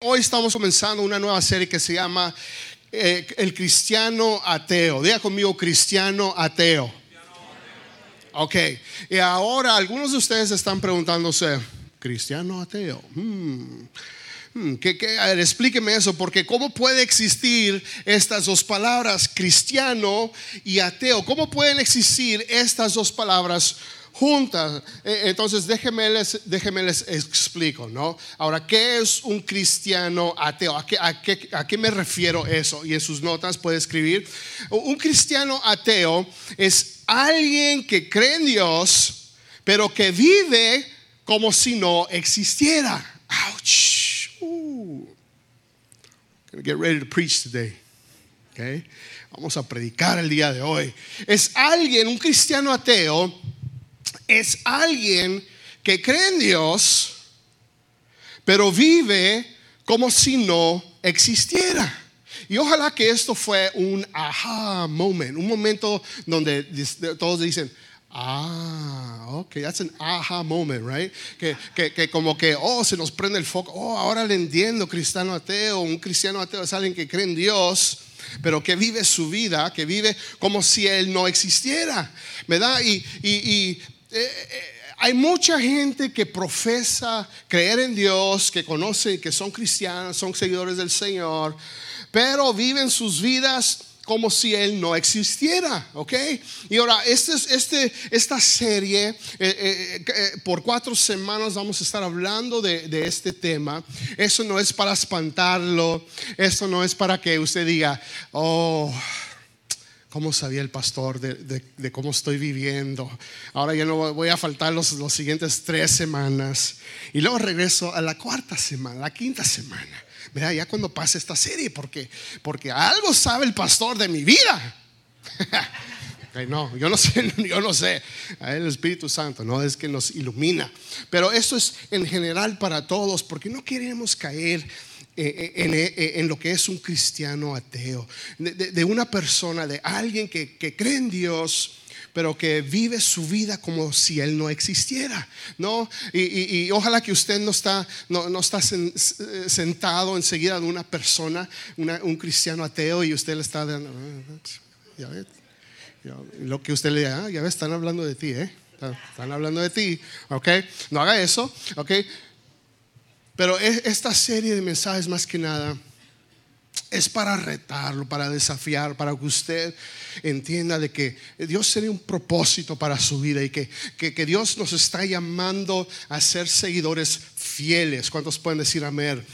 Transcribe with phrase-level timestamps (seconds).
[0.00, 2.32] Hoy estamos comenzando una nueva serie que se llama
[2.92, 5.02] eh, El Cristiano Ateo.
[5.02, 6.88] Diga conmigo, Cristiano Ateo.
[8.30, 8.54] Ok,
[9.10, 11.58] y ahora algunos de ustedes están preguntándose,
[11.98, 13.02] Cristiano Ateo.
[13.16, 13.88] Hmm,
[14.54, 14.74] hmm,
[15.18, 20.30] a ver, explíqueme eso, porque ¿cómo puede existir estas dos palabras, cristiano
[20.62, 21.24] y ateo?
[21.24, 23.74] ¿Cómo pueden existir estas dos palabras
[24.18, 24.82] juntas.
[25.04, 28.18] Eh, entonces, déjenme les, déjenme les explico, ¿no?
[28.36, 30.76] Ahora, ¿qué es un cristiano ateo?
[30.76, 32.84] ¿A qué, a, qué, ¿A qué me refiero eso?
[32.84, 34.28] Y en sus notas puede escribir.
[34.70, 36.26] Un cristiano ateo
[36.56, 39.30] es alguien que cree en Dios,
[39.62, 40.84] pero que vive
[41.24, 43.04] como si no existiera.
[43.52, 44.30] Ouch.
[44.40, 45.06] Uh.
[46.62, 47.76] get ready to preach today.
[48.52, 48.84] Okay.
[49.30, 50.92] Vamos a predicar el día de hoy.
[51.26, 53.32] Es alguien, un cristiano ateo,
[54.26, 55.44] es alguien
[55.82, 57.14] que cree en Dios,
[58.44, 59.46] pero vive
[59.84, 62.04] como si no existiera.
[62.48, 66.62] Y ojalá que esto fue un aha moment, un momento donde
[67.18, 67.70] todos dicen,
[68.10, 71.12] Ah, ok, that's an aha moment, right?
[71.38, 74.88] Que, que, que, como que, oh, se nos prende el foco, oh, ahora le entiendo,
[74.88, 77.98] cristiano ateo, un cristiano ateo es alguien que cree en Dios,
[78.42, 82.10] pero que vive su vida, que vive como si Él no existiera,
[82.46, 82.80] ¿verdad?
[82.82, 84.62] Y, y, y eh, eh,
[84.98, 90.76] hay mucha gente que profesa creer en Dios, que conoce, que son cristianos, son seguidores
[90.76, 91.56] del Señor,
[92.10, 96.14] pero viven sus vidas como si Él no existiera, ¿ok?
[96.70, 102.88] Y ahora, este, este, esta serie, eh, por cuatro semanas vamos a estar hablando de,
[102.88, 103.84] de, este tema.
[104.16, 106.02] Eso no es para espantarlo,
[106.38, 108.00] eso no es para que usted diga,
[108.32, 108.90] oh
[110.10, 113.10] ¿Cómo sabía el pastor de, cómo estoy viviendo?
[113.52, 116.76] Ahora ya no voy a faltar los, los siguientes tres semanas.
[117.12, 120.04] Y luego regreso a la cuarta semana, la quinta semana.
[120.32, 122.08] Mira, ya cuando pase esta serie, porque,
[122.42, 124.76] porque algo sabe el pastor de mi vida.
[126.48, 128.02] no, yo no sé, yo no sé.
[128.40, 130.70] El Espíritu Santo, no es que nos ilumina.
[131.10, 134.66] Pero eso es en general para todos, porque no queremos caer
[135.18, 138.06] en, lo que es un cristiano ateo,
[138.38, 141.78] de, una persona, de alguien que, cree en Dios,
[142.12, 145.90] pero que vive su vida como si Él no existiera, ¿no?
[146.12, 152.62] Y, ojalá que usted no está, no, está sentado enseguida de una persona, un cristiano
[152.62, 153.90] ateo, y usted le está dando,
[154.96, 155.24] ya ve,
[156.40, 158.50] lo que usted le diga, ah, ya ve, están hablando de ti, ¿eh?
[159.10, 160.48] Están hablando de ti, ¿ok?
[160.90, 161.90] No haga eso, ¿ok?
[163.38, 165.78] Pero esta serie de mensajes más que nada
[166.90, 169.74] es para retarlo, para desafiar, para que usted
[170.24, 174.72] entienda de que Dios tiene un propósito para su vida y que, que, Dios nos
[174.72, 178.10] está llamando a ser seguidores fieles.
[178.10, 179.24] ¿Cuántos pueden decir amén?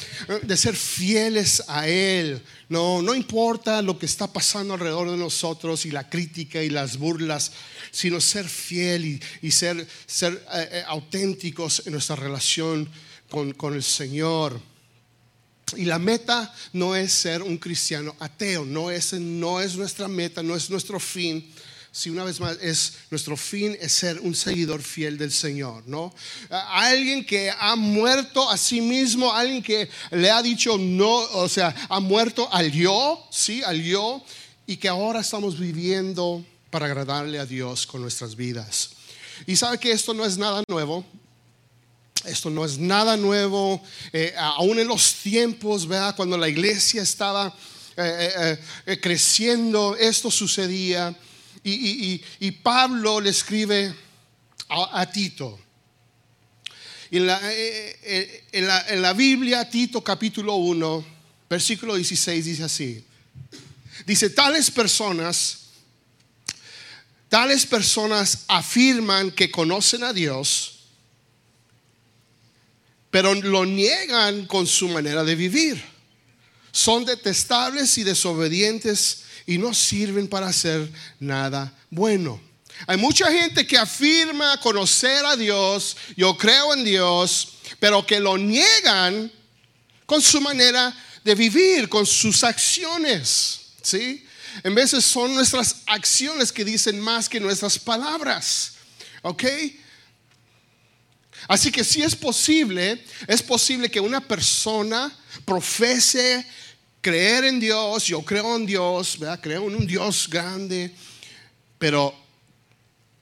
[0.43, 2.43] De ser fieles a Él.
[2.69, 6.98] No, no importa lo que está pasando alrededor de nosotros y la crítica y las
[6.98, 7.53] burlas,
[7.91, 12.91] sino ser fiel y, ser, ser eh, eh, auténticos en nuestra relación
[13.30, 14.60] con, el Señor.
[15.76, 20.42] Y la meta no es ser un cristiano ateo, no es, no es nuestra meta,
[20.42, 21.52] no es nuestro fin.
[21.90, 26.12] Si una vez más es nuestro fin es ser un seguidor fiel del Señor, ¿no?
[26.50, 31.74] Alguien que ha muerto a sí mismo, alguien que le ha dicho no, o sea,
[31.88, 34.24] ha muerto al yo, sí, al yo,
[34.66, 38.90] y que ahora estamos viviendo para agradarle a Dios con nuestras vidas.
[39.46, 41.04] Y sabe que esto no es nada nuevo,
[42.26, 46.16] esto no es nada nuevo, eh, aún en los tiempos, ¿verdad?
[46.16, 47.54] cuando la iglesia estaba
[47.96, 51.16] eh, eh, creciendo, esto sucedía.
[51.62, 53.94] Y, Pablo le escribe
[54.68, 55.58] a, Tito.
[57.10, 61.04] En la, Biblia, Tito capítulo 1,
[61.48, 63.04] versículo 16 dice así.
[64.04, 65.60] Dice, tales personas,
[67.30, 70.73] tales personas afirman que conocen a Dios
[73.14, 75.80] pero lo niegan con su manera de vivir.
[76.72, 80.90] Son detestables y desobedientes y no sirven para hacer
[81.20, 82.40] nada bueno.
[82.88, 88.37] Hay mucha gente que afirma conocer a Dios, yo creo en Dios, pero que lo
[88.37, 89.31] niegan
[90.06, 93.61] con su manera de vivir, con sus acciones.
[93.81, 94.26] ¿Sí?
[94.64, 98.72] En veces son nuestras acciones que dicen más que nuestras palabras.
[99.22, 99.44] ¿Ok?
[101.49, 105.12] Así que si es posible, es posible que una persona
[105.44, 106.46] profese
[107.00, 110.94] creer en Dios, yo creo en Dios, creo en un Dios grande,
[111.79, 112.14] pero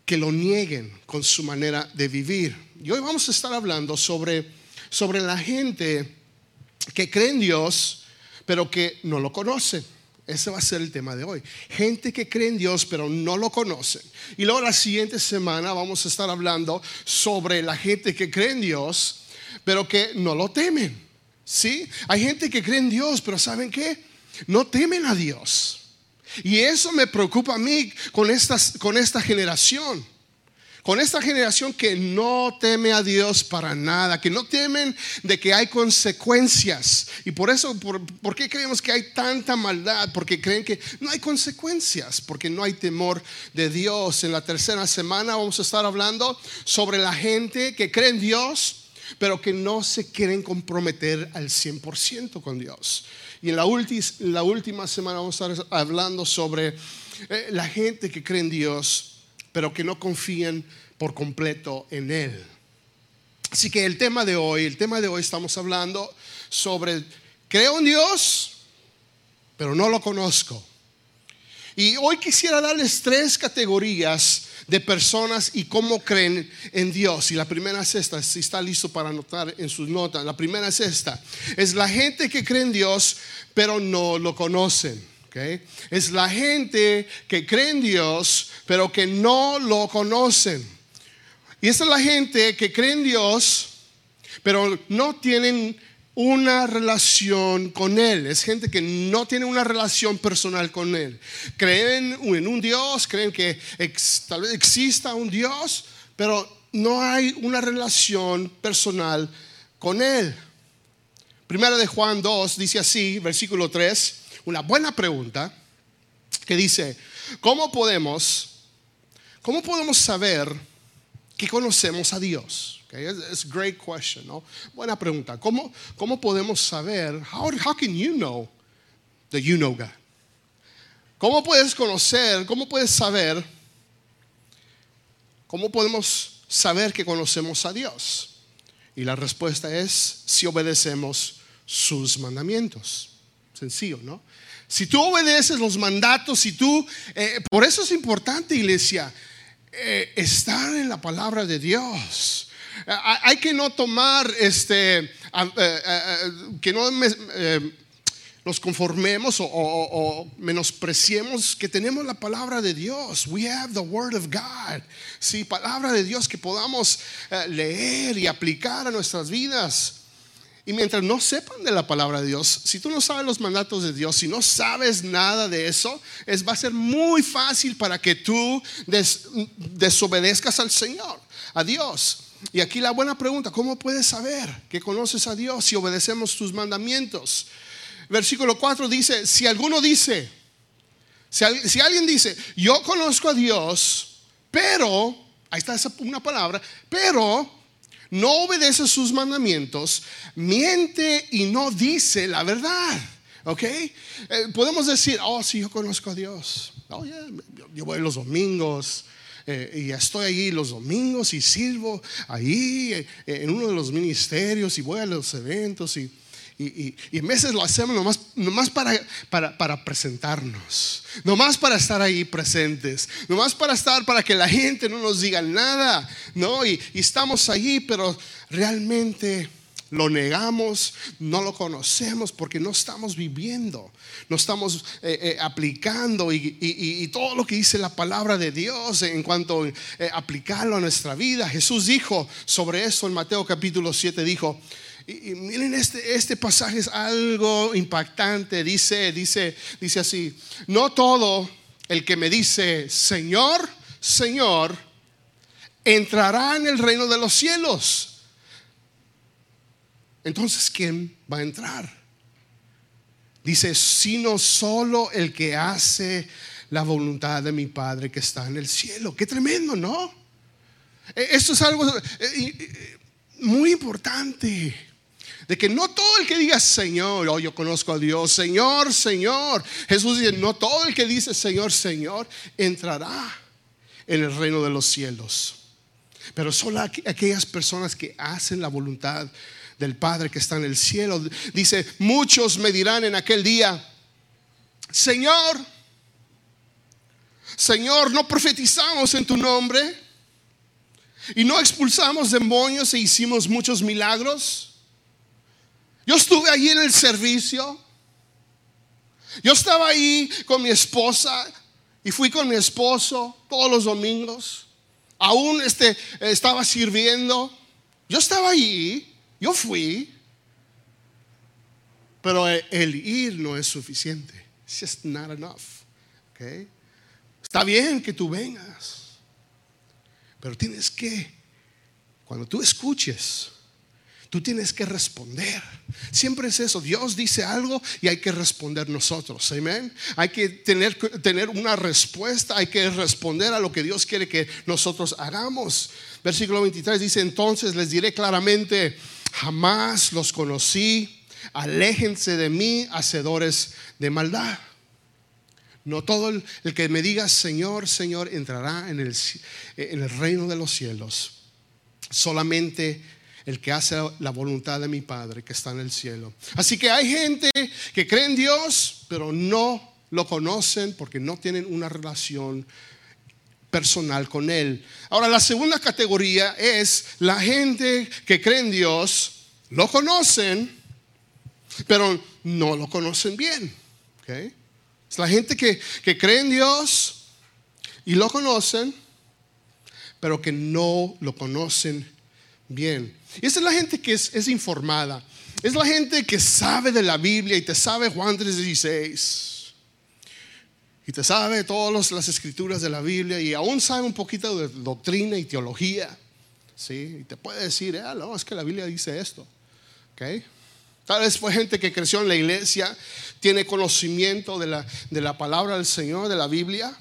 [0.04, 2.56] que lo nieguen con su manera de vivir.
[2.82, 4.46] Y hoy vamos a estar hablando sobre,
[4.88, 6.16] sobre la gente
[6.94, 8.04] que creen en Dios,
[8.46, 9.84] pero que no lo conocen.
[10.32, 11.42] Ese va a ser el tema de hoy.
[11.68, 14.02] Gente que cree en Dios pero no lo conocen.
[14.36, 18.60] Y luego la siguiente semana vamos a estar hablando sobre la gente que cree en
[18.60, 19.20] Dios
[19.64, 21.00] pero que no lo temen.
[21.44, 21.88] ¿Sí?
[22.08, 24.04] Hay gente que cree en Dios pero ¿saben qué?
[24.46, 25.80] No temen a Dios.
[26.42, 28.28] Y eso me preocupa a mí con,
[28.78, 30.04] con esta generación
[30.82, 35.54] con esta generación que no teme a Dios para nada, que no temen de que
[35.54, 37.06] hay consecuencias.
[37.24, 40.10] Y por eso, por, qué creemos que hay tanta maldad?
[40.12, 43.22] Porque creen que no hay consecuencias, porque no hay temor
[43.54, 44.24] de Dios.
[44.24, 48.86] En la tercera semana vamos a estar hablando sobre la gente que cree en Dios,
[49.18, 53.04] pero que no se quieren comprometer al 100% con Dios.
[53.40, 53.64] Y en la,
[54.42, 56.74] última semana vamos a estar hablando sobre
[57.28, 59.11] eh, la gente que cree en Dios
[59.52, 60.64] pero que no confíen
[60.98, 62.44] por completo en Él.
[63.50, 66.12] Así que el tema de hoy, el tema de hoy estamos hablando
[66.48, 67.04] sobre,
[67.48, 68.52] creo en Dios,
[69.56, 70.64] pero no lo conozco.
[71.76, 77.30] Y hoy quisiera darles tres categorías de personas y cómo creen en Dios.
[77.30, 80.68] Y la primera es esta, si está listo para anotar en sus notas, la primera
[80.68, 81.22] es esta,
[81.56, 83.16] es la gente que cree en Dios,
[83.54, 85.12] pero no lo conocen.
[85.90, 90.66] Es la gente que cree en Dios, pero que no lo conocen.
[91.60, 93.68] Y esa es la gente que cree en Dios,
[94.42, 95.76] pero no tienen
[96.14, 98.26] una relación con Él.
[98.26, 101.18] Es gente que no tiene una relación personal con Él.
[101.56, 103.58] Creen en un Dios, creen que
[104.28, 105.86] tal vez exista un Dios,
[106.16, 109.30] pero no hay una relación personal
[109.78, 110.34] con Él.
[111.46, 115.54] Primera de Juan 2 dice así, versículo 3 una buena pregunta
[116.46, 116.96] que dice,
[117.40, 118.51] ¿cómo podemos,
[119.42, 120.48] cómo podemos saber
[121.36, 122.80] que conocemos a Dios?
[122.92, 124.42] Es a great question, ¿no?
[124.74, 125.40] Buena pregunta.
[125.40, 127.22] ¿Cómo, cómo podemos saber?
[127.32, 128.48] How, how can you know
[129.30, 129.88] that you know God?
[131.16, 133.42] ¿Cómo puedes conocer, cómo puedes saber,
[135.46, 138.36] cómo podemos saber que conocemos a Dios?
[138.94, 143.10] Y la respuesta es si obedecemos sus mandamientos.
[143.54, 144.20] Sencillo, ¿no?
[144.68, 146.86] Si tú obedeces los mandatos, si tú...
[147.14, 149.12] Eh, por eso es importante, iglesia,
[149.72, 152.48] eh, estar en la palabra de Dios.
[152.86, 155.10] Eh, hay que no tomar, este,
[156.60, 156.90] que no
[158.44, 163.26] nos conformemos o, menospreciemos que tenemos la palabra de Dios.
[163.26, 164.82] We have the word of God.
[165.18, 166.98] Sí, palabra de Dios que podamos
[167.48, 170.01] leer y aplicar a nuestras vidas.
[170.64, 173.82] Y mientras no sepan de la palabra de Dios, si tú no sabes los mandatos
[173.82, 177.98] de Dios, si no sabes nada de eso, es, va a ser muy fácil para
[177.98, 178.62] que tú
[179.56, 181.20] desobedezcas al Señor,
[181.54, 182.18] a Dios.
[182.52, 186.52] Y aquí la buena pregunta, ¿cómo puedes saber que conoces a Dios si obedecemos tus
[186.52, 187.48] mandamientos?
[188.08, 190.30] Versículo 4 dice, si alguno dice,
[191.28, 194.20] si, si alguien dice, yo conozco a Dios,
[194.52, 195.16] pero,
[195.50, 197.61] ahí está esa, una palabra, pero
[198.12, 200.02] no obedece sus mandamientos,
[200.34, 203.00] miente y no dice la verdad.
[203.44, 203.62] ¿Ok?
[203.62, 203.90] Eh,
[204.54, 206.74] podemos decir, oh, sí, yo conozco a Dios.
[206.90, 207.06] Oh,
[207.74, 209.06] yo, voy los domingos.
[209.46, 214.78] Eh, y estoy allí los domingos y sirvo ahí eh, en uno de los ministerios
[214.78, 216.08] y voy a los eventos y
[216.66, 218.92] y, y, veces lo hacemos nomás, nomás para,
[219.30, 224.88] para, para, presentarnos, nomás para estar ahí presentes, nomás para estar, para que la gente
[224.88, 226.64] no nos diga nada, ¿no?
[226.64, 228.16] Y, estamos allí, pero
[228.50, 229.48] realmente
[229.92, 233.90] lo negamos, no lo conocemos porque no estamos viviendo,
[234.30, 239.22] no estamos eh, eh, aplicando y, todo lo que dice la palabra de Dios en
[239.22, 239.74] cuanto a eh,
[240.14, 241.46] aplicarlo a nuestra vida.
[241.46, 244.58] Jesús dijo sobre eso en Mateo capítulo 7, dijo,
[245.06, 248.62] y, miren, este, este pasaje es algo impactante.
[248.62, 251.48] Dice, dice, dice así: No todo
[251.88, 253.68] el que me dice Señor,
[254.00, 254.76] Señor,
[255.84, 258.22] entrará en el reino de los cielos.
[260.24, 262.02] Entonces, ¿quién va a entrar?
[263.44, 266.28] Dice, sino solo el que hace
[266.70, 269.14] la voluntad de mi Padre que está en el cielo.
[269.14, 270.14] Qué tremendo, ¿no?
[271.14, 271.86] E, esto es algo
[272.20, 272.98] eh,
[273.40, 274.91] muy importante.
[275.48, 279.64] De que no todo el que diga Señor, oh, yo conozco a Dios, Señor, Señor.
[279.88, 283.34] Jesús dice, no todo el que dice Señor, Señor, entrará
[284.06, 285.56] en el reino de los cielos.
[286.34, 289.28] Pero solo aquellas personas que hacen la voluntad
[289.78, 291.20] del Padre que está en el cielo.
[291.52, 293.84] Dice, muchos me dirán en aquel día,
[294.90, 295.58] Señor,
[297.56, 299.80] Señor, no profetizamos en tu nombre
[301.34, 304.71] y no expulsamos demonios e hicimos muchos milagros.
[306.06, 307.80] Yo estuve allí en el servicio.
[309.42, 311.50] Yo estaba ahí con mi esposa
[312.04, 314.66] y fui con mi esposo todos los domingos.
[315.18, 317.56] Aún este, estaba sirviendo.
[318.08, 320.12] Yo estaba allí, yo fui.
[322.20, 324.34] Pero el ir no es suficiente.
[324.64, 325.62] It's just not enough.
[326.32, 326.68] Okay?
[327.42, 329.18] Está bien que tú vengas.
[330.40, 331.32] Pero tienes que,
[332.24, 333.52] cuando tú escuches,
[334.32, 335.62] Tú tienes que responder.
[336.10, 336.80] Siempre es eso.
[336.80, 339.52] Dios dice algo y hay que responder nosotros.
[339.52, 339.92] Amén.
[340.16, 342.56] Hay que tener, tener una respuesta.
[342.56, 345.90] Hay que responder a lo que Dios quiere que nosotros hagamos.
[346.24, 348.96] Versículo 23 dice, entonces les diré claramente,
[349.34, 351.26] jamás los conocí.
[351.52, 354.58] Aléjense de mí, hacedores de maldad.
[355.84, 356.42] No todo el,
[356.74, 359.14] que me diga Señor, Señor entrará en el,
[359.76, 361.42] en el reino de los cielos.
[362.08, 363.02] Solamente
[363.46, 366.32] el que hace la voluntad de mi Padre que está en el cielo.
[366.54, 367.50] Así que hay gente
[367.92, 372.66] que cree en Dios, pero no lo conocen porque no tienen una relación
[373.70, 374.84] personal con Él.
[375.08, 380.70] Ahora, la segunda categoría es la gente que cree en Dios, lo conocen,
[381.86, 383.74] pero no lo conocen bien.
[385.10, 387.26] Es la gente que, que cree en Dios
[388.04, 388.94] y lo conocen,
[390.20, 392.10] pero que no lo conocen
[392.68, 393.16] bien.
[393.40, 395.22] Y esa es la gente que es, informada.
[395.62, 399.72] Es la gente que sabe de la Biblia y te sabe Juan 3:16.
[401.06, 404.68] Y te sabe todas las escrituras de la Biblia y aún sabe un poquito de
[404.68, 406.16] doctrina y teología.
[406.76, 407.18] ¿sí?
[407.20, 409.46] Y te puede decir, no, es que la Biblia dice esto.
[410.14, 410.44] ¿Okay?
[411.04, 412.96] Tal vez fue gente que creció en la iglesia,
[413.40, 416.96] tiene conocimiento de la, de la palabra del Señor, de la Biblia.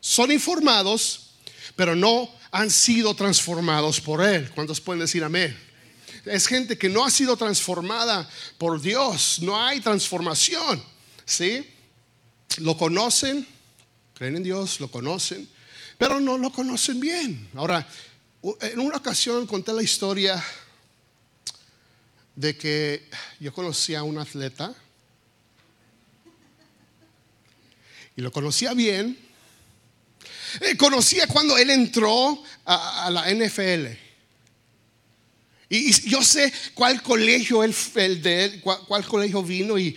[0.00, 1.25] Son informados,
[1.76, 4.50] pero no han sido transformados por Él.
[4.50, 5.56] ¿Cuántos pueden decir amén?
[6.24, 8.28] Es gente que no ha sido transformada
[8.58, 9.38] por Dios.
[9.42, 10.82] No hay transformación.
[11.24, 11.68] ¿Sí?
[12.58, 13.46] Lo conocen,
[14.14, 15.48] creen en Dios, lo conocen,
[15.98, 17.48] pero no lo conocen bien.
[17.54, 17.86] Ahora,
[18.60, 20.42] en una ocasión conté la historia
[22.34, 23.08] de que
[23.40, 24.74] yo conocí a un atleta
[28.16, 29.25] y lo conocía bien
[30.60, 33.86] eh, conocía cuando él entró a, la NFL.
[35.68, 39.96] Y, yo sé cuál colegio él, el de cuál, colegio vino y,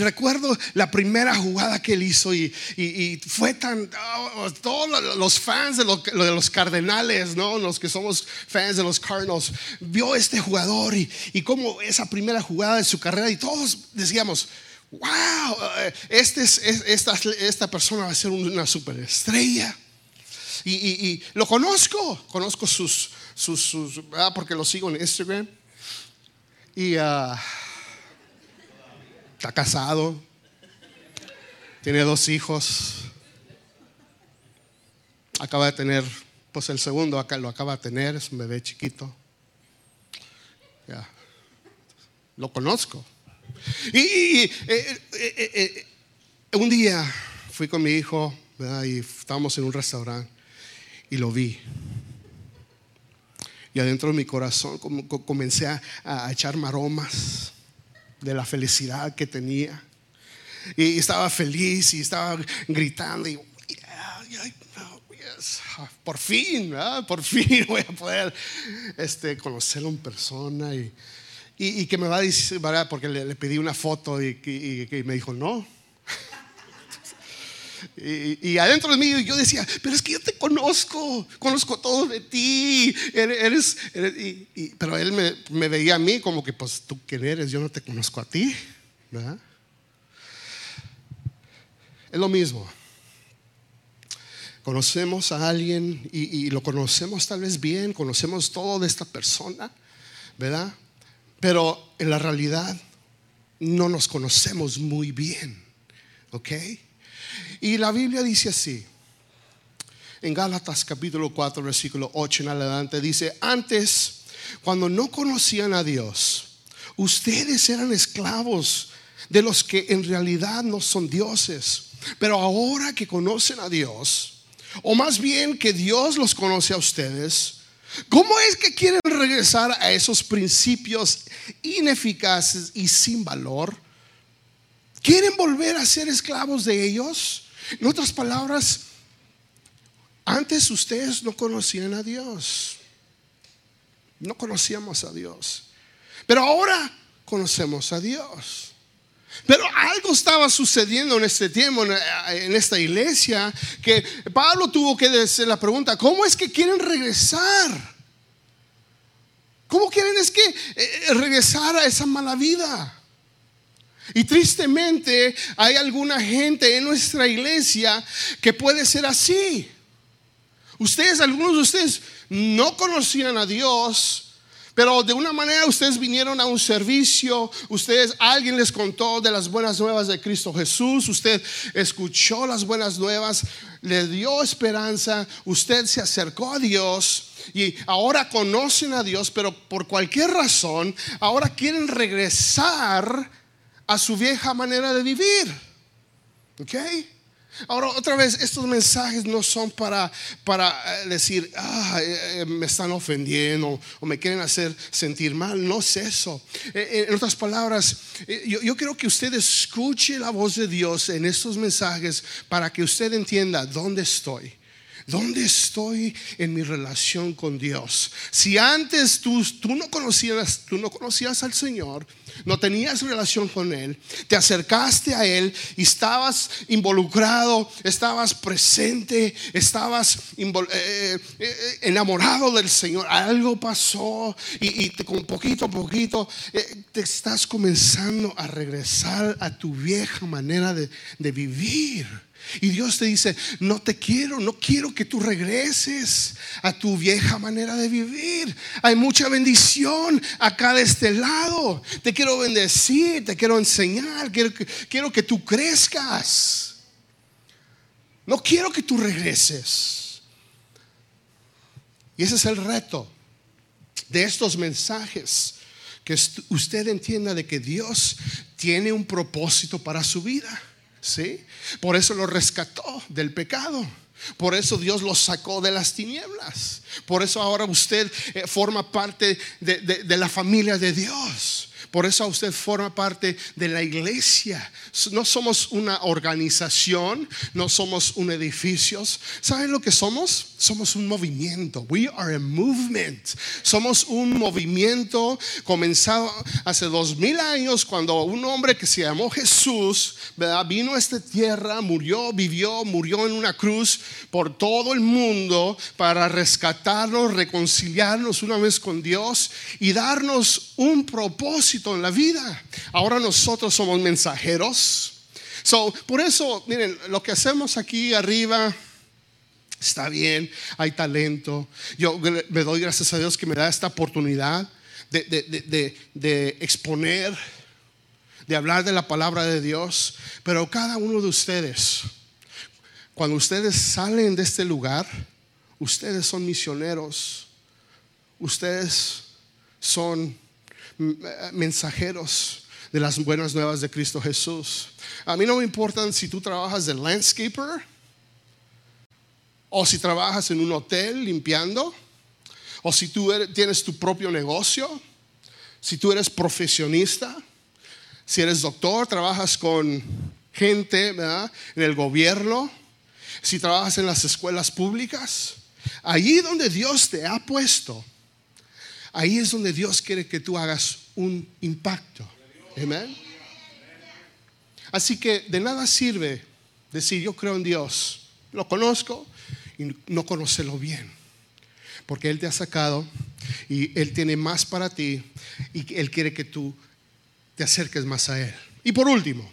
[0.00, 2.52] recuerdo la primera jugada que él hizo y,
[3.26, 3.88] fue tan,
[4.36, 7.58] oh, todos los fans de, de, los Cardenales, ¿no?
[7.58, 12.42] los que somos fans de los Cardinals, vio este jugador y, y como esa primera
[12.42, 14.48] jugada de su carrera y todos decíamos,
[14.90, 19.76] wow, eh, este es, esta, esta, persona va a ser una superestrella.
[20.64, 25.46] Y, y, lo conozco, conozco sus, sus, ah, porque lo sigo en Instagram.
[26.74, 27.40] Y ah,
[29.36, 30.20] está casado,
[31.82, 33.04] tiene dos hijos,
[35.38, 36.04] acaba de tener,
[36.52, 39.14] pues el segundo acá lo acaba de tener, es un bebé chiquito.
[40.88, 41.08] Ya,
[42.36, 43.04] lo conozco.
[43.92, 45.86] Y, eh, eh, eh,
[46.54, 47.04] un día
[47.52, 48.34] fui con mi hijo
[48.84, 50.30] y estábamos en un restaurante
[51.10, 51.58] y lo vi.
[53.74, 57.52] Y adentro de mi corazón comencé a, echar maromas
[58.20, 59.82] de la felicidad que tenía.
[60.76, 63.28] Y estaba feliz y estaba gritando.
[63.28, 63.38] Y,
[66.02, 66.74] por fin,
[67.06, 68.34] por fin voy a poder
[68.96, 70.74] este, conocerlo en persona.
[70.74, 70.92] Y,
[71.58, 72.60] y, que me va a decir,
[72.90, 75.66] porque le, pedí una foto y, y, me dijo, no.
[77.96, 82.20] y, adentro de mí yo decía, pero es que yo te conozco, conozco todo de
[82.20, 82.94] ti.
[83.14, 83.78] Eres,
[84.76, 87.70] pero él me, me, veía a mí como que, pues tú quién eres, yo no
[87.70, 88.54] te conozco a ti.
[89.10, 89.38] ¿verdad?
[92.12, 92.68] Es lo mismo.
[94.62, 99.70] Conocemos a alguien y lo conocemos tal vez bien, conocemos todo de esta persona,
[100.36, 100.74] ¿verdad?
[101.40, 102.76] Pero en la realidad
[103.60, 105.62] no nos conocemos muy bien.
[106.30, 106.50] ¿Ok?
[107.60, 108.84] Y la Biblia dice así.
[110.22, 114.22] En Gálatas capítulo 4, versículo 8 en adelante dice, antes,
[114.62, 116.58] cuando no conocían a Dios,
[116.96, 118.88] ustedes eran esclavos
[119.28, 121.90] de los que en realidad no son dioses.
[122.18, 124.38] Pero ahora que conocen a Dios,
[124.82, 127.58] o más bien que Dios los conoce a ustedes,
[128.08, 131.24] ¿Cómo es que quieren regresar a esos principios
[131.62, 133.76] ineficaces y sin valor?
[135.02, 137.44] ¿Quieren volver a ser esclavos de ellos?
[137.80, 138.80] En otras palabras,
[140.24, 142.78] antes ustedes no conocían a Dios.
[144.18, 145.64] No conocíamos a Dios.
[146.26, 146.92] Pero ahora
[147.24, 148.72] conocemos a Dios.
[149.44, 153.52] Pero algo estaba sucediendo en este tiempo, en esta iglesia,
[153.82, 157.96] que Pablo tuvo que decir la pregunta, ¿cómo es que quieren regresar?
[159.68, 160.44] ¿Cómo quieren es que
[160.76, 162.92] eh, regresar a esa mala vida?
[164.14, 168.04] Y tristemente hay alguna gente en nuestra iglesia
[168.40, 169.68] que puede ser así.
[170.78, 174.25] Ustedes, algunos de ustedes no conocían a Dios,
[174.76, 179.48] pero de una manera ustedes vinieron a un servicio, ustedes, alguien les contó de las
[179.48, 181.42] buenas nuevas de Cristo Jesús, usted
[181.72, 183.44] escuchó las buenas nuevas,
[183.80, 189.86] le dio esperanza, usted se acercó a Dios y ahora conocen a Dios, pero por
[189.86, 193.30] cualquier razón, ahora quieren regresar
[193.86, 195.54] a su vieja manera de vivir.
[196.60, 196.74] ¿Ok?
[197.68, 200.10] Ahora, otra vez, estos mensajes no son para,
[200.44, 200.68] para
[201.02, 205.66] eh, decir, ah, eh, eh, me están ofendiendo o me quieren hacer sentir mal.
[205.66, 206.40] No es eso.
[206.74, 207.96] En otras palabras,
[208.46, 212.82] yo, yo quiero que usted escuche la voz de Dios en estos mensajes para que
[212.82, 214.52] usted entienda dónde estoy.
[215.06, 218.10] ¿Dónde estoy en mi relación con Dios?
[218.32, 219.40] Si antes tú,
[219.76, 222.04] no conocías, tú no conocías al Señor,
[222.44, 223.96] no tenías relación con Él,
[224.26, 232.68] te acercaste a Él y estabas involucrado, estabas presente, estabas eh, eh, eh, enamorado del
[232.68, 236.28] Señor, algo pasó y, con poquito a poquito
[236.90, 242.25] te estás comenzando a regresar a tu vieja manera de vivir.
[242.60, 247.38] Y Dios te dice, no te quiero, no quiero que tú regreses a tu vieja
[247.38, 248.54] manera de vivir.
[248.82, 251.82] Hay mucha bendición acá de este lado.
[252.02, 254.52] Te quiero bendecir, te quiero enseñar, quiero,
[254.88, 256.76] quiero que tú crezcas.
[258.26, 260.22] No quiero que tú regreses.
[262.16, 263.10] Y ese es el reto
[264.08, 265.54] de estos mensajes.
[266.04, 266.14] Que
[266.50, 268.16] usted entienda de que Dios
[268.56, 270.62] tiene un propósito para su vida.
[271.06, 271.44] ¿Sí?
[271.80, 273.86] Por eso lo rescató del pecado.
[274.36, 276.82] Por eso Dios lo sacó de las tinieblas.
[277.04, 281.68] Por eso ahora usted eh, forma parte de la familia de Dios.
[281.90, 284.70] Por eso usted forma parte de la iglesia.
[285.12, 289.02] No somos una organización, no somos un edificio.
[289.40, 290.46] ¿Saben lo que somos?
[290.58, 291.86] Somos un movimiento.
[291.90, 293.22] We are a movement.
[293.62, 296.32] Somos un movimiento comenzado
[296.64, 300.16] hace dos mil años cuando un hombre que se llamó Jesús
[300.66, 306.26] vino a esta tierra, murió, vivió, murió en una cruz por todo el mundo para
[306.26, 312.64] rescatarnos, reconciliarnos una vez con Dios y darnos un propósito en la vida.
[312.92, 315.12] Ahora nosotros somos mensajeros.
[315.62, 318.74] So, por eso, miren, lo que hacemos aquí arriba
[319.80, 321.68] está bien, hay talento.
[321.98, 324.68] Yo me doy gracias a Dios que me da esta oportunidad
[325.10, 327.36] de, de, de exponer,
[328.46, 330.14] de hablar de la palabra de Dios.
[330.42, 332.02] Pero cada uno de ustedes,
[333.14, 335.06] cuando ustedes salen de este lugar,
[335.78, 337.48] ustedes son misioneros,
[338.38, 339.24] ustedes
[339.80, 340.36] son
[341.52, 344.88] mensajeros de las buenas nuevas de Cristo Jesús.
[345.24, 347.95] A mí no me importa si tú trabajas de landscaper
[349.68, 351.94] o si trabajas en un hotel limpiando
[352.82, 355.00] o si tú tienes tu propio negocio,
[355.80, 357.36] si tú eres profesionista,
[358.24, 360.02] si eres doctor, trabajas con
[360.52, 362.70] gente en el gobierno,
[363.42, 365.54] si trabajas en las escuelas públicas,
[366.02, 368.04] allí donde Dios te ha puesto
[369.16, 372.28] Ahí es donde Dios quiere que tú hagas un impacto.
[372.76, 373.16] Amén.
[374.92, 376.44] Así que de nada sirve
[376.92, 378.25] decir yo creo en Dios,
[378.56, 379.26] lo conozco
[379.78, 381.12] y no conocerlo bien.
[382.06, 383.06] Porque Él te ha sacado
[383.68, 385.22] y Él tiene más para ti
[385.72, 386.74] y Él quiere que tú
[387.54, 388.54] te acerques más a Él.
[388.82, 389.48] Y por último,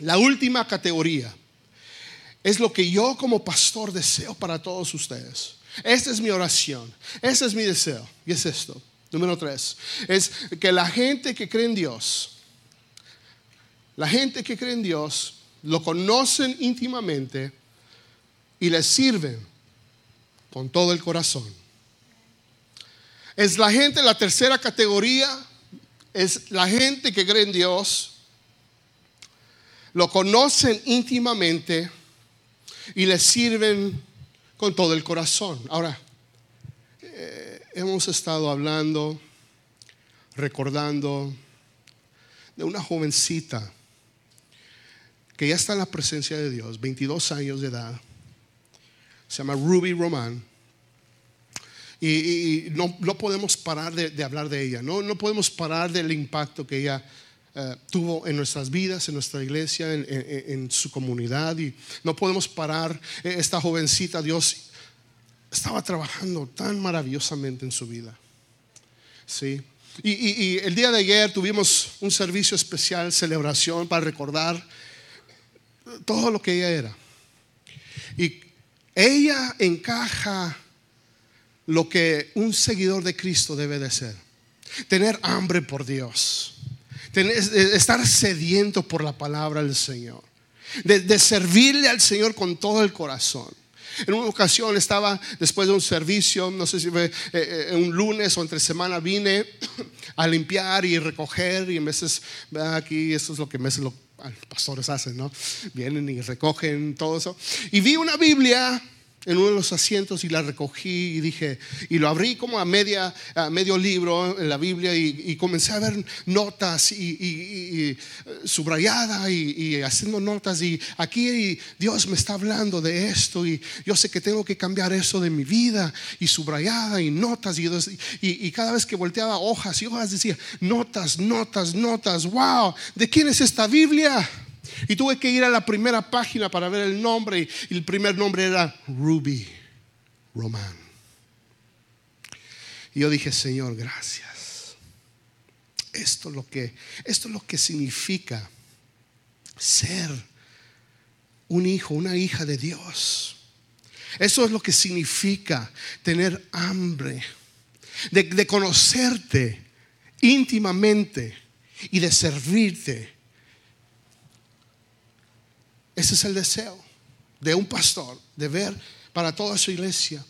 [0.00, 1.34] la última categoría
[2.42, 5.56] es lo que yo como pastor deseo para todos ustedes.
[5.84, 8.08] Esta es mi oración, ese es mi deseo.
[8.24, 8.80] Y es esto.
[9.12, 9.76] Número tres,
[10.08, 12.36] es que la gente que cree en Dios,
[13.96, 17.52] la gente que cree en Dios, lo conocen íntimamente
[18.60, 19.38] y le sirven
[20.52, 21.46] con todo el corazón.
[23.34, 25.28] Es la gente, la tercera categoría,
[26.12, 28.12] es la gente que cree en Dios,
[29.94, 31.90] lo conocen íntimamente
[32.94, 34.00] y le sirven
[34.56, 35.60] con todo el corazón.
[35.70, 35.98] Ahora,
[37.00, 39.18] eh, hemos estado hablando,
[40.36, 41.32] recordando
[42.56, 43.72] de una jovencita
[45.36, 47.98] que ya está en la presencia de Dios, 22 años de edad,
[49.30, 50.42] se llama Ruby Román.
[52.00, 56.66] y, no, no, podemos parar de, hablar de ella, no, no podemos parar del impacto
[56.66, 57.04] que ella
[57.54, 62.48] eh, tuvo en nuestras vidas, en nuestra iglesia, en, en, su comunidad y no podemos
[62.48, 63.00] parar.
[63.22, 64.70] Eh, esta jovencita, Dios
[65.50, 68.18] estaba trabajando tan maravillosamente en su vida.
[69.26, 69.62] Sí.
[70.02, 74.60] Y, y, el día de ayer tuvimos un servicio especial, celebración para recordar
[76.04, 76.96] todo lo que ella era.
[78.16, 78.49] Y
[78.94, 80.56] ella encaja
[81.66, 84.14] lo que un seguidor de Cristo debe de ser.
[84.88, 86.54] Tener hambre por Dios.
[87.14, 90.22] estar sediento por la palabra del Señor.
[90.84, 93.48] De, servirle al Señor con todo el corazón.
[94.06, 98.36] En una ocasión estaba después de un servicio, no sé si eh, eh, un lunes
[98.38, 99.44] o entre semana, vine
[100.16, 102.22] a limpiar y recoger y en veces,
[102.74, 103.70] aquí, esto es lo que me
[104.28, 105.30] los pastores hacen, ¿no?
[105.72, 107.36] Vienen y recogen todo eso.
[107.70, 108.82] Y vi una Biblia
[109.26, 112.64] en uno de los asientos y la recogí y dije, y lo abrí como a,
[112.64, 117.98] media, a medio libro en la Biblia y, comencé a ver notas y, y
[118.44, 124.10] subrayada y, haciendo notas y aquí Dios me está hablando de esto y yo sé
[124.10, 128.84] que tengo que cambiar eso de mi vida y subrayada y notas y, cada vez
[128.84, 134.28] que volteaba hojas y hojas decía, notas, notas, notas, wow, ¿de quién es esta Biblia?
[134.88, 137.48] Y tuve que ir a la primera página para ver el nombre.
[137.68, 139.46] Y el primer nombre era Ruby
[140.34, 140.76] Roman.
[142.94, 144.76] Y yo dije, Señor, gracias.
[145.92, 148.48] Esto es lo que, esto es lo que significa
[149.56, 150.10] ser
[151.48, 153.36] un hijo, una hija de Dios.
[154.18, 155.70] Eso es lo que significa
[156.02, 157.22] tener hambre,
[158.10, 159.70] de conocerte
[160.20, 161.36] íntimamente
[161.90, 163.19] y de servirte
[166.00, 166.76] ese es el deseo
[167.40, 168.74] de un pastor, de ver
[169.12, 170.24] para toda su iglesia.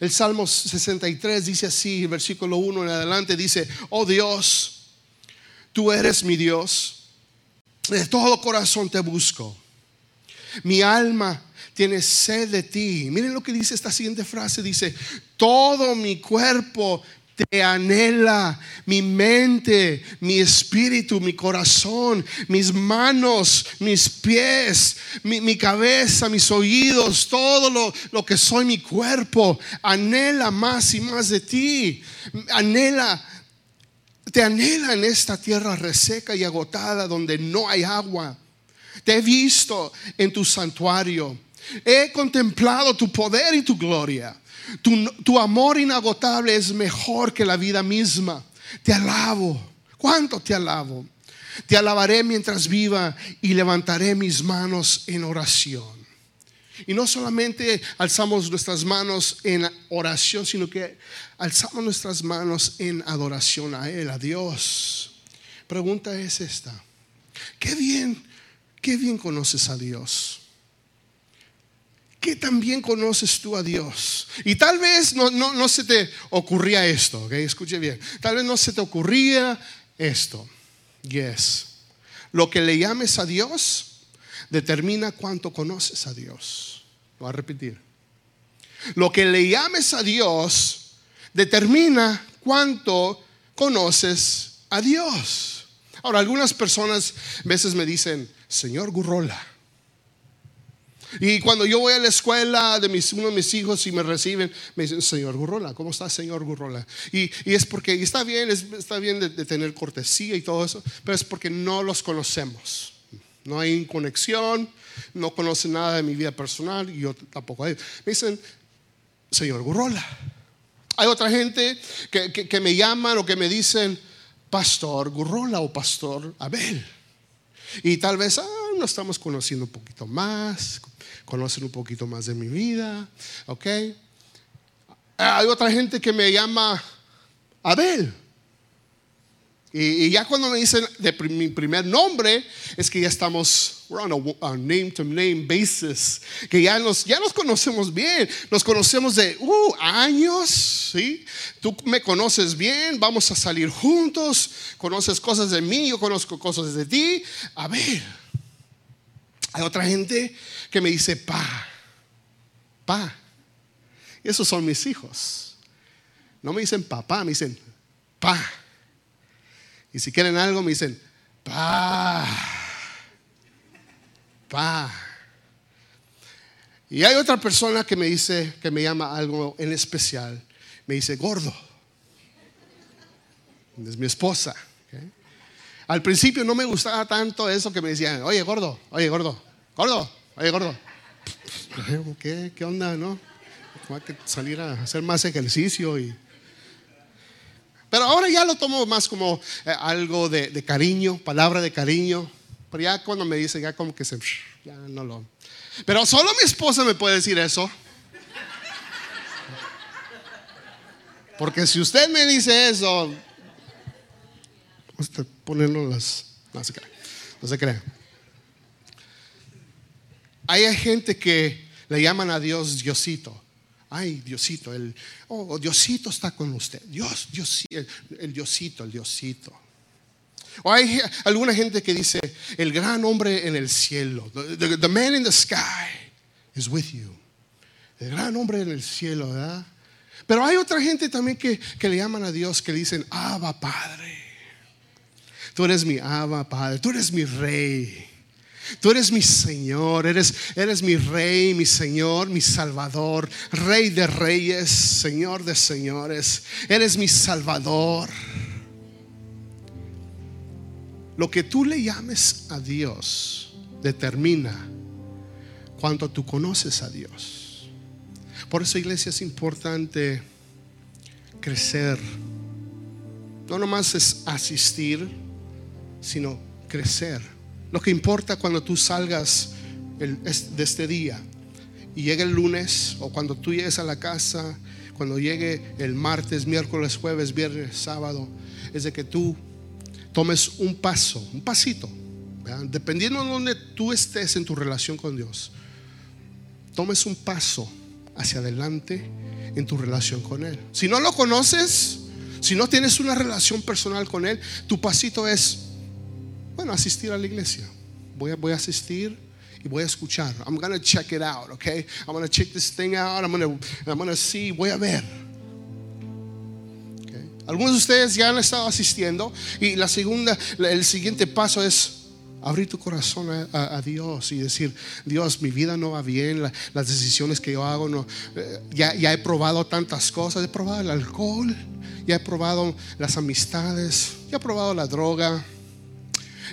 [0.00, 4.86] El Salmo 63 dice así, versículo 1 en adelante, dice, oh Dios,
[5.72, 7.08] tú eres mi Dios,
[7.88, 9.56] de todo corazón te busco.
[10.62, 11.42] Mi alma
[11.74, 13.08] tiene sed de ti.
[13.10, 14.94] Miren lo que dice esta siguiente frase, dice,
[15.36, 17.02] todo mi cuerpo
[17.46, 26.50] te anhela mi mente, mi espíritu, mi corazón, mis manos, mis pies, mi, cabeza, mis
[26.50, 32.02] oídos, todo lo, lo, que soy, mi cuerpo, anhela más y más de ti.
[32.50, 33.24] Anhela,
[34.32, 38.36] te anhela en esta tierra reseca y agotada donde no hay agua.
[39.04, 41.38] Te he visto en tu santuario.
[41.84, 44.36] He contemplado tu poder y tu gloria.
[44.82, 48.44] Tu, amor inagotable es mejor que la vida misma.
[48.82, 49.60] Te alabo.
[49.96, 51.06] ¿Cuánto te alabo?
[51.66, 55.98] Te alabaré mientras viva y levantaré mis manos en oración.
[56.86, 60.96] Y no solamente alzamos nuestras manos en oración, sino que
[61.36, 65.22] alzamos nuestras manos en adoración a Él, a Dios.
[65.66, 66.72] Pregunta es esta.
[67.58, 68.24] Qué bien,
[68.80, 70.37] qué bien conoces a Dios.
[72.20, 74.26] ¿Qué también conoces tú a Dios?
[74.44, 77.32] Y tal vez no, no, se te ocurría esto, ¿ok?
[77.32, 78.00] Escuche bien.
[78.20, 79.58] Tal vez no se te ocurría
[79.96, 80.48] esto.
[81.02, 81.66] Yes.
[82.32, 84.00] Lo que le llames a Dios
[84.50, 86.84] determina cuánto conoces a Dios.
[87.18, 87.80] Lo voy a repetir.
[88.94, 90.92] Lo que le llames a Dios
[91.32, 93.22] determina cuánto
[93.54, 95.66] conoces a Dios.
[96.02, 99.40] Ahora, algunas personas a veces me dicen, Señor Gurrola.
[101.20, 104.02] Y cuando yo voy a la escuela de mis, uno de mis hijos y me
[104.02, 106.86] reciben, me dicen, señor Gurrola, ¿cómo está, señor Gurrola?
[107.12, 111.24] Y, es porque, está bien, está bien de, tener cortesía y todo eso, pero es
[111.24, 112.94] porque no los conocemos.
[113.44, 114.68] No hay conexión,
[115.14, 117.64] no conocen nada de mi vida personal y yo tampoco.
[117.64, 118.38] Me dicen,
[119.30, 120.04] señor Gurrola.
[120.96, 121.78] Hay otra gente
[122.10, 123.98] que, que me llaman o que me dicen,
[124.50, 126.84] pastor Gurrola o pastor Abel.
[127.82, 130.80] Y tal vez, ah, nos estamos conociendo un poquito más,
[131.24, 133.08] conocen un poquito más de mi vida,
[133.46, 133.66] ¿ok?
[135.16, 136.82] Hay otra gente que me llama
[137.62, 138.14] Abel.
[139.70, 142.42] Y, ya cuando me dicen de mi primer nombre,
[142.76, 147.20] es que ya estamos, we're on a, name to name basis, que ya nos, ya
[147.20, 150.48] nos conocemos bien, nos conocemos de uh, años,
[150.92, 151.24] ¿sí?
[151.60, 156.72] Tú me conoces bien, vamos a salir juntos, conoces cosas de mí, yo conozco cosas
[156.74, 157.22] de ti.
[157.54, 158.02] Abel.
[159.52, 160.34] Hay otra gente
[160.70, 161.66] que me dice, pa,
[162.84, 163.14] pa.
[164.22, 165.56] Y esos son mis hijos.
[166.42, 167.58] No me dicen papá, me dicen
[168.18, 168.38] pa.
[169.92, 171.00] Y si quieren algo, me dicen
[171.42, 172.26] pa,
[174.48, 174.92] pa.
[176.90, 180.42] Y hay otra persona que me dice, que me llama algo en especial.
[180.86, 181.54] me dice, gordo.
[183.86, 184.54] Es mi esposa.
[185.88, 189.42] Al principio no me gustaba tanto eso que me decían, oye, gordo, oye, gordo,
[189.74, 190.76] gordo, oye, gordo.
[192.20, 193.18] ¿Qué, qué onda, no?
[193.88, 196.14] Hay que salir a hacer más ejercicio y...
[197.88, 202.30] Pero ahora ya lo tomo más como eh, algo de, de, cariño, palabra de cariño.
[202.70, 204.18] Pero ya cuando me dice, ya como que se...
[204.66, 205.24] Ya no lo...
[205.86, 207.70] Pero solo mi esposa me puede decir eso.
[211.38, 213.10] Porque si usted me dice eso,
[214.98, 216.26] usted ponerlo las.
[216.52, 216.88] No se crea.
[217.40, 217.82] No se crea.
[220.46, 223.44] Hay gente que le llaman a Dios Diosito.
[223.90, 224.94] Ay, Diosito, el,
[225.28, 226.82] oh, Diosito está con usted.
[226.82, 229.58] Dios, Dios, el, Diosito, el Diosito.
[230.62, 232.20] O hay alguna gente que dice,
[232.58, 235.88] el gran hombre en el cielo, the, the, man in the sky
[236.54, 237.16] is with you.
[237.98, 239.64] El gran hombre en el cielo, ¿verdad?
[240.26, 243.58] Pero hay otra gente también que, que le llaman a Dios, que le dicen, Abba
[243.58, 244.27] Padre.
[245.58, 248.06] Tú eres mi Abba Padre, tú eres mi Rey.
[248.80, 254.70] Tú eres mi Señor, eres, eres mi Rey, mi Señor, mi Salvador, Rey de Reyes,
[254.70, 256.44] Señor de Señores.
[256.68, 258.08] Eres mi Salvador.
[261.16, 264.54] Lo que tú le llames a Dios determina
[265.80, 267.68] cuánto tú conoces a Dios.
[268.48, 270.22] Por eso, iglesia, es importante
[271.40, 271.98] crecer.
[273.48, 275.26] No nomás es asistir,
[276.00, 277.20] sino crecer.
[277.72, 279.50] Lo que importa cuando tú salgas
[279.98, 281.20] de este día
[281.94, 284.56] y llegue el lunes o cuando tú llegues a la casa,
[284.94, 288.28] cuando llegue el martes, miércoles, jueves, viernes, sábado,
[288.72, 289.36] es de que tú
[290.12, 291.88] tomes un paso, un pasito,
[292.64, 295.52] dependiendo de donde tú estés en tu relación con Dios,
[296.74, 297.70] tomes un paso
[298.16, 299.04] hacia adelante
[299.54, 300.58] en tu relación con Él.
[300.72, 302.00] Si no lo conoces,
[302.40, 305.67] si no tienes una relación personal con Él, tu pasito es,
[306.58, 307.64] bueno, asistir a la iglesia.
[308.16, 309.16] Voy a, voy a asistir
[309.64, 310.34] y voy a escuchar.
[310.44, 311.86] I'm going to check it out, okay?
[312.04, 313.22] I'm going to check this thing out.
[313.22, 315.04] I'm going to, I'm to see, voy a ver.
[317.46, 322.08] Algunos de ustedes ya han estado asistiendo y la segunda, el siguiente paso es
[322.42, 326.52] abrir tu corazón a, a, Dios y decir, Dios, mi vida no va bien, la,
[326.74, 330.80] las decisiones que yo hago, no, eh, ya, ya, he probado tantas cosas, he probado
[330.80, 331.56] el alcohol,
[332.04, 335.44] ya he probado las amistades, ya he probado la droga,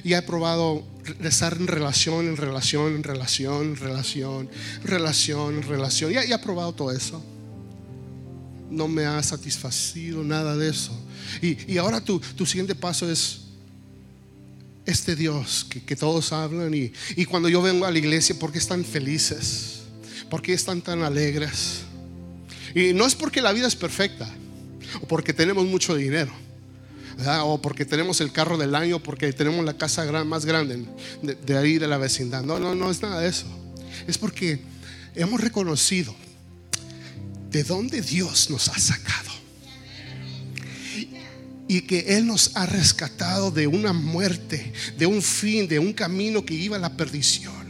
[0.10, 0.84] ya he probado
[1.24, 4.50] estar en relación, en relación, en relación, en relación,
[4.84, 7.24] relación, relación, ya he probado todo eso
[8.70, 10.92] no me ha satisfacido nada de eso.
[11.42, 13.42] Y, y ahora tu, tu, siguiente paso es
[14.86, 16.74] este Dios que, que todos hablan.
[16.74, 19.84] Y, y, cuando yo vengo a la iglesia, ¿por qué están felices?
[20.30, 21.82] ¿Por qué están tan alegres?
[22.74, 24.30] Y no es porque la vida es perfecta,
[25.02, 26.32] o porque tenemos mucho dinero.
[27.44, 30.86] O porque tenemos el carro del año, porque tenemos la casa más grande
[31.22, 32.44] de, ahí de la vecindad.
[32.44, 33.46] No, no, no es nada de eso.
[34.08, 34.60] Es porque
[35.16, 36.14] hemos reconocido
[37.52, 39.32] de dónde Dios nos ha sacado.
[41.68, 46.46] Y que Él nos ha rescatado de una muerte, de un fin, de un camino
[46.46, 47.66] que iba a la perdición.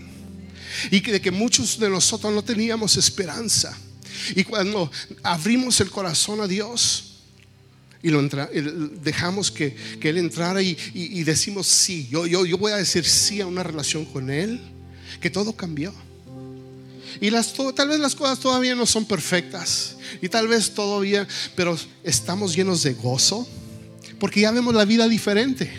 [0.92, 3.78] Y de que muchos de nosotros no teníamos esperanza.
[4.36, 4.92] Y cuando
[5.24, 7.05] abrimos el corazón a Dios,
[8.06, 8.48] y lo entra,
[9.04, 13.04] dejamos que, que, Él entrara y, y, decimos sí, yo, yo, yo voy a decir
[13.04, 14.62] sí a una relación con Él,
[15.20, 15.92] que todo cambió.
[17.20, 19.98] Y las, tal vez las cosas todavía no son perfectas.
[20.22, 23.48] Y tal vez todavía, pero estamos llenos de gozo.
[24.20, 25.72] Porque ya vemos la vida diferente.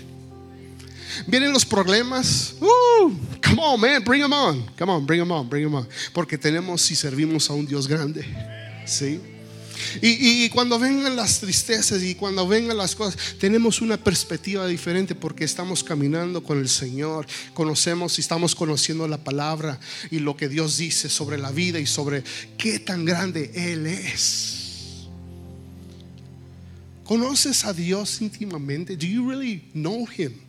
[1.28, 2.56] Vienen los problemas.
[2.60, 4.66] Uh, come on, man, bring them on.
[4.76, 5.86] Come on, bring them on, bring them on.
[6.12, 8.24] Porque tenemos y servimos a un Dios grande.
[8.84, 9.20] ¿Sí?
[10.02, 15.44] Y, cuando vengan las tristezas y cuando vengan las cosas, tenemos una perspectiva diferente porque
[15.44, 19.78] estamos caminando con el Señor, conocemos y estamos conociendo la palabra
[20.10, 22.22] y lo que Dios dice sobre la vida y sobre
[22.56, 25.06] qué tan grande Él es.
[27.04, 28.96] ¿Conoces a Dios íntimamente?
[28.96, 30.46] Do you really know Him?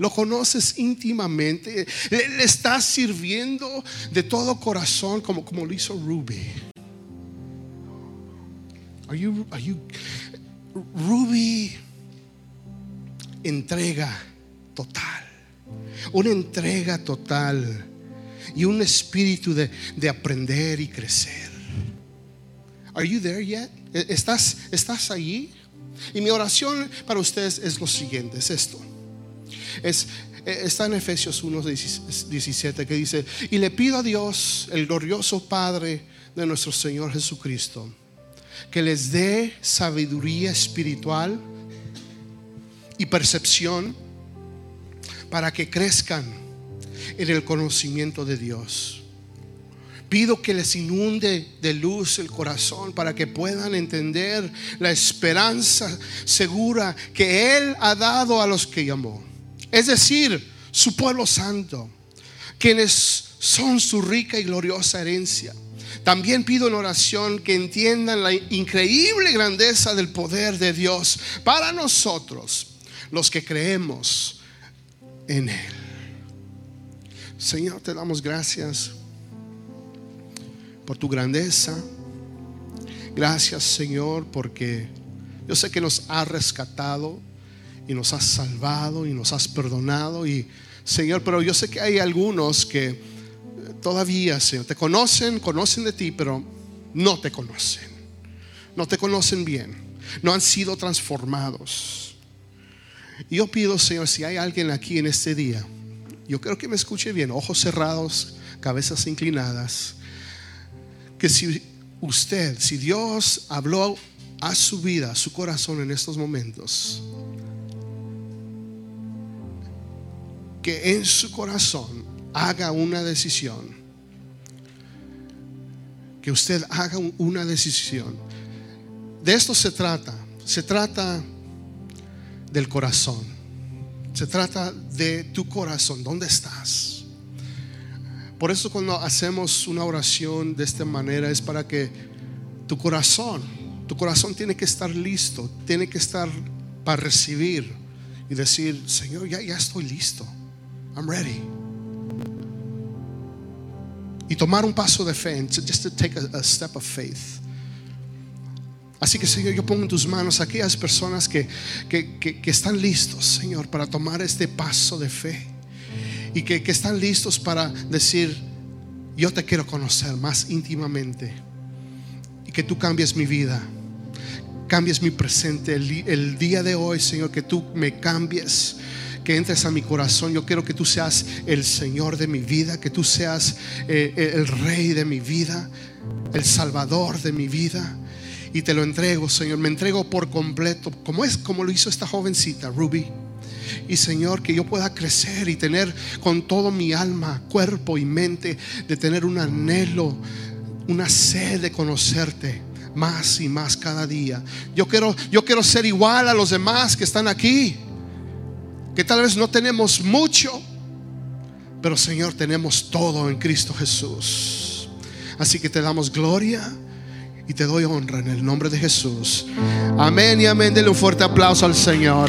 [0.00, 6.69] lo conoces íntimamente, le, estás sirviendo de todo corazón como, como lo hizo Ruby.
[9.10, 9.76] Are you, are you,
[10.94, 11.76] Ruby
[13.42, 14.16] entrega
[14.72, 15.24] total,
[16.12, 17.86] una entrega total
[18.54, 21.50] y un espíritu de, de aprender y crecer.
[22.94, 23.68] Are you there yet?
[23.92, 25.50] ¿Estás, ¿Estás allí?
[26.14, 28.80] Y mi oración para ustedes es lo siguiente, es esto.
[29.82, 30.06] Es,
[30.46, 36.02] está en Efesios 1, 17 que dice, y le pido a Dios, el glorioso Padre
[36.36, 37.92] de nuestro Señor Jesucristo,
[38.70, 41.40] que les dé sabiduría espiritual
[42.98, 43.96] y percepción
[45.30, 46.24] para que crezcan
[47.16, 49.02] en el conocimiento de Dios.
[50.08, 56.96] Pido que les inunde de luz el corazón para que puedan entender la esperanza segura
[57.14, 59.22] que Él ha dado a los que llamó.
[59.70, 61.88] Es decir, su pueblo santo,
[62.58, 65.54] quienes son su rica y gloriosa herencia.
[66.10, 72.78] También pido en oración que entiendan la increíble grandeza del poder de Dios para nosotros,
[73.12, 74.40] los que creemos
[75.28, 75.72] en Él.
[77.38, 78.90] Señor, te damos gracias
[80.84, 81.80] por tu grandeza.
[83.14, 84.88] Gracias Señor porque
[85.46, 87.20] yo sé que nos has rescatado
[87.86, 90.48] y nos has salvado y nos has perdonado y
[90.82, 93.00] Señor, pero yo sé que hay algunos que
[93.82, 96.42] todavía, Señor, te conocen, conocen de ti, pero
[96.94, 97.88] no te conocen.
[98.76, 99.76] No te conocen bien.
[100.22, 102.16] No han sido transformados.
[103.30, 105.64] Yo pido, Señor, si hay alguien aquí en este día,
[106.26, 109.96] yo creo que me escuche bien, ojos cerrados, cabezas inclinadas
[111.20, 111.62] que si
[112.00, 113.94] usted, si Dios habló
[114.40, 117.02] a su vida, a su corazón en estos momentos,
[120.62, 123.80] que en su corazón haga una decisión,
[126.22, 128.16] que usted haga una decisión.
[129.22, 130.14] De esto se trata,
[130.44, 131.22] se trata
[132.52, 133.24] del corazón,
[134.12, 137.04] se trata de tu corazón, ¿dónde estás?
[138.38, 141.90] Por eso cuando hacemos una oración de esta manera es para que
[142.66, 143.42] tu corazón,
[143.86, 146.28] tu corazón tiene que estar listo, tiene que estar
[146.84, 147.70] para recibir
[148.30, 150.26] y decir, Señor, ya, estoy listo.
[150.96, 151.59] I'm ready.
[154.30, 157.42] Y tomar un paso de fe, just to take a, step of faith.
[158.98, 161.46] Así que Señor, yo pongo en tus manos aquellas personas que,
[161.88, 165.50] que están listos, Señor, para tomar este paso de fe
[166.34, 168.36] y que, están listos para decir,
[169.16, 171.32] yo te quiero conocer más íntimamente
[172.46, 173.60] y que tú cambies mi vida,
[174.68, 178.76] cambies mi presente, el, día de hoy, Señor, que tú me cambies
[179.24, 180.32] que entres a mi corazón.
[180.32, 183.56] Yo quiero que tú seas el Señor de mi vida, que tú seas
[183.88, 185.68] eh, el Rey de mi vida,
[186.32, 187.96] el Salvador de mi vida.
[188.52, 189.58] Y te lo entrego, Señor.
[189.58, 193.06] Me entrego por completo, como es como lo hizo esta jovencita, Ruby.
[193.88, 198.58] Y Señor, que yo pueda crecer y tener con todo mi alma, cuerpo y mente,
[198.88, 200.16] de tener un anhelo,
[200.88, 202.62] una sed de conocerte
[202.94, 204.42] más y más cada día.
[204.74, 207.76] Yo quiero, yo quiero ser igual a los demás que están aquí,
[209.00, 210.60] que tal vez no tenemos mucho,
[211.80, 214.90] pero Señor, tenemos todo en Cristo Jesús.
[215.38, 216.70] Así que te damos gloria
[217.48, 219.46] y te doy honra en el nombre de Jesús.
[219.96, 220.74] Amén y amén.
[220.74, 222.28] Denle un fuerte aplauso al Señor.